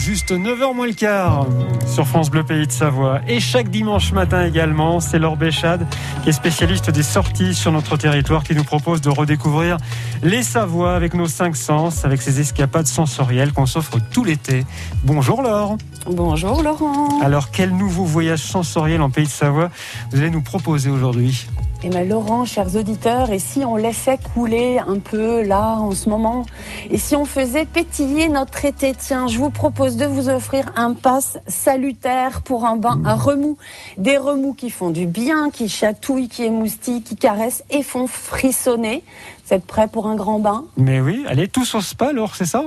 [0.00, 1.46] juste 9h moins le quart
[1.86, 3.20] sur France Bleu Pays de Savoie.
[3.28, 5.86] Et chaque dimanche matin également, c'est Laure Béchade
[6.22, 9.76] qui est spécialiste des sorties sur notre territoire qui nous propose de redécouvrir
[10.22, 14.64] les Savoies avec nos cinq sens, avec ces escapades sensorielles qu'on s'offre tout l'été.
[15.04, 15.76] Bonjour Laure.
[16.06, 17.20] Bonjour Laurent.
[17.20, 19.70] Alors quel nouveau voyage sensoriel en Pays de Savoie
[20.12, 21.46] vous allez nous proposer aujourd'hui?
[21.82, 26.08] Eh bien Laurent, chers auditeurs, et si on laissait couler un peu là en ce
[26.08, 26.44] moment,
[26.90, 30.92] et si on faisait pétiller notre été, tiens, je vous propose de vous offrir un
[30.92, 33.56] pass salutaire pour un bain à remous.
[33.96, 39.02] Des remous qui font du bien, qui chatouillent, qui émoustillent, qui caressent et font frissonner.
[39.46, 40.64] Vous êtes prêts pour un grand bain?
[40.76, 42.64] Mais oui, allez tous au spa, alors, c'est ça?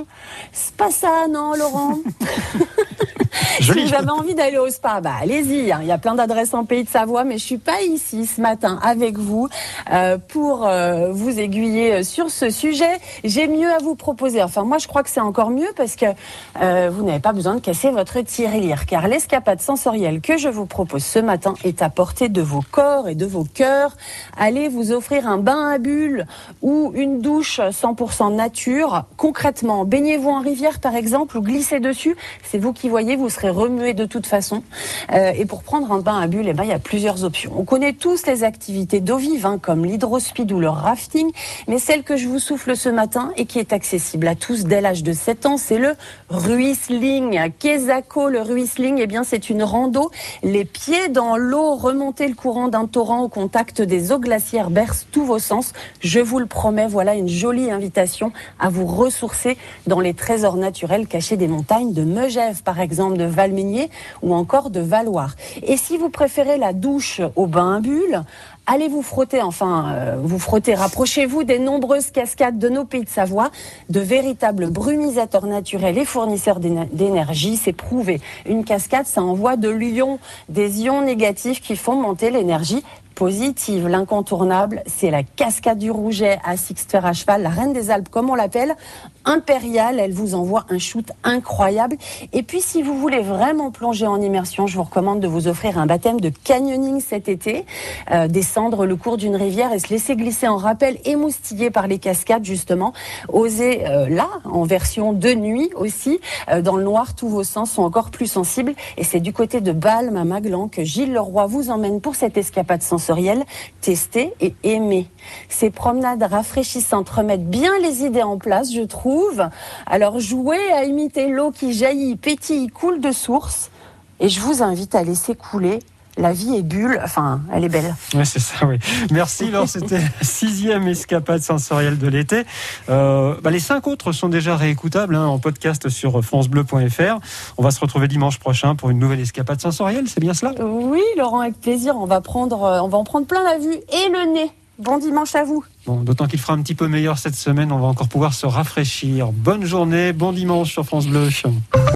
[0.52, 1.98] C'est pas ça, non, Laurent?
[3.60, 5.72] si avez envie d'aller au spa, bah, allez-y.
[5.72, 5.78] Hein.
[5.82, 8.40] Il y a plein d'adresses en Pays de Savoie, mais je suis pas ici ce
[8.40, 9.48] matin avec vous
[9.92, 12.98] euh, pour euh, vous aiguiller euh, sur ce sujet.
[13.22, 14.42] J'ai mieux à vous proposer.
[14.42, 16.06] Enfin, moi, je crois que c'est encore mieux parce que
[16.90, 21.04] vous n'avez pas besoin de casser votre tirelire, car l'escapade sensorielle que je vous propose
[21.04, 23.96] ce matin est à portée de vos corps et de vos cœurs.
[24.38, 26.26] Allez vous offrir un bain à bulles
[26.62, 29.04] ou une douche 100% nature.
[29.16, 32.16] Concrètement, baignez-vous en rivière par exemple ou glissez dessus.
[32.42, 34.62] C'est vous qui voyez, vous serez remué de toute façon.
[35.12, 37.52] Euh, et pour prendre un bain à bulles, eh ben, il y a plusieurs options.
[37.56, 41.30] On connaît tous les activités d'eau vive, hein, comme l'hydrospeed ou le rafting,
[41.68, 44.80] mais celle que je vous souffle ce matin et qui est accessible à tous dès
[44.80, 45.94] l'âge de 7 ans, c'est le
[46.28, 47.50] ruisling.
[47.58, 50.10] Quesaco, le ruisling, eh bien, c'est une rando,
[50.42, 55.06] les pieds dans l'eau, remonter le courant d'un torrent au contact des eaux glaciaires berce
[55.12, 55.72] tous vos sens.
[56.00, 59.56] Je vous le promets, voilà une jolie invitation à vous ressourcer
[59.86, 63.90] dans les trésors naturels cachés des montagnes de Megève, par exemple, de Valmeignier
[64.22, 65.34] ou encore de Valoir.
[65.62, 68.22] Et si vous préférez la douche au bain à bulles,
[68.66, 73.08] allez vous frotter, enfin, euh, vous frotter, rapprochez-vous des nombreuses cascades de nos pays de
[73.08, 73.50] Savoie,
[73.90, 77.56] de véritables brumisateurs naturels et fournisseurs d'énergie.
[77.56, 78.20] C'est prouvé.
[78.46, 80.18] Une cascade, ça envoie de l'ion,
[80.48, 82.82] des ions négatifs qui font monter l'énergie
[83.14, 83.88] positive.
[83.88, 88.30] L'incontournable, c'est la cascade du Rouget à Sixter à cheval, la reine des Alpes comme
[88.30, 88.74] on l'appelle,
[89.24, 90.00] impériale.
[90.00, 91.96] Elle vous envoie un shoot incroyable.
[92.32, 95.78] Et puis si vous voulez vraiment plonger en immersion, je vous recommande de vous offrir
[95.78, 97.64] un baptême de canyoning cet été,
[98.10, 101.98] euh, descendre le cours d'une rivière et se laisser glisser en rappel, émoustillé par les
[101.98, 102.92] cascades justement.
[103.28, 107.70] Osez euh, là, en version de nuit aussi, euh, dans le noir, tous vos sens
[107.70, 108.74] sont encore plus sensibles.
[108.96, 112.36] Et c'est du côté de Balme à Maglan que Gilles Leroy vous emmène pour cette
[112.36, 112.98] escapade sans
[113.80, 115.08] tester et aimer.
[115.48, 119.48] Ces promenades rafraîchissantes remettent bien les idées en place, je trouve.
[119.86, 123.70] Alors jouez à imiter l'eau qui jaillit, pétille, coule de source.
[124.20, 125.80] Et je vous invite à laisser couler
[126.16, 127.94] la vie est bulle, enfin, elle est belle.
[128.14, 128.78] Oui, c'est ça, oui.
[129.10, 129.68] Merci, Laure.
[129.68, 132.44] C'était la sixième escapade sensorielle de l'été.
[132.88, 137.18] Euh, bah, les cinq autres sont déjà réécoutables hein, en podcast sur francebleu.fr.
[137.58, 140.52] On va se retrouver dimanche prochain pour une nouvelle escapade sensorielle, c'est bien cela?
[140.62, 141.96] Oui, Laurent, avec plaisir.
[141.96, 144.50] On va, prendre, euh, on va en prendre plein la vue et le nez.
[144.78, 145.64] Bon dimanche à vous.
[145.86, 148.46] Bon, d'autant qu'il fera un petit peu meilleur cette semaine, on va encore pouvoir se
[148.46, 149.30] rafraîchir.
[149.32, 151.28] Bonne journée, bon dimanche sur France Bleu.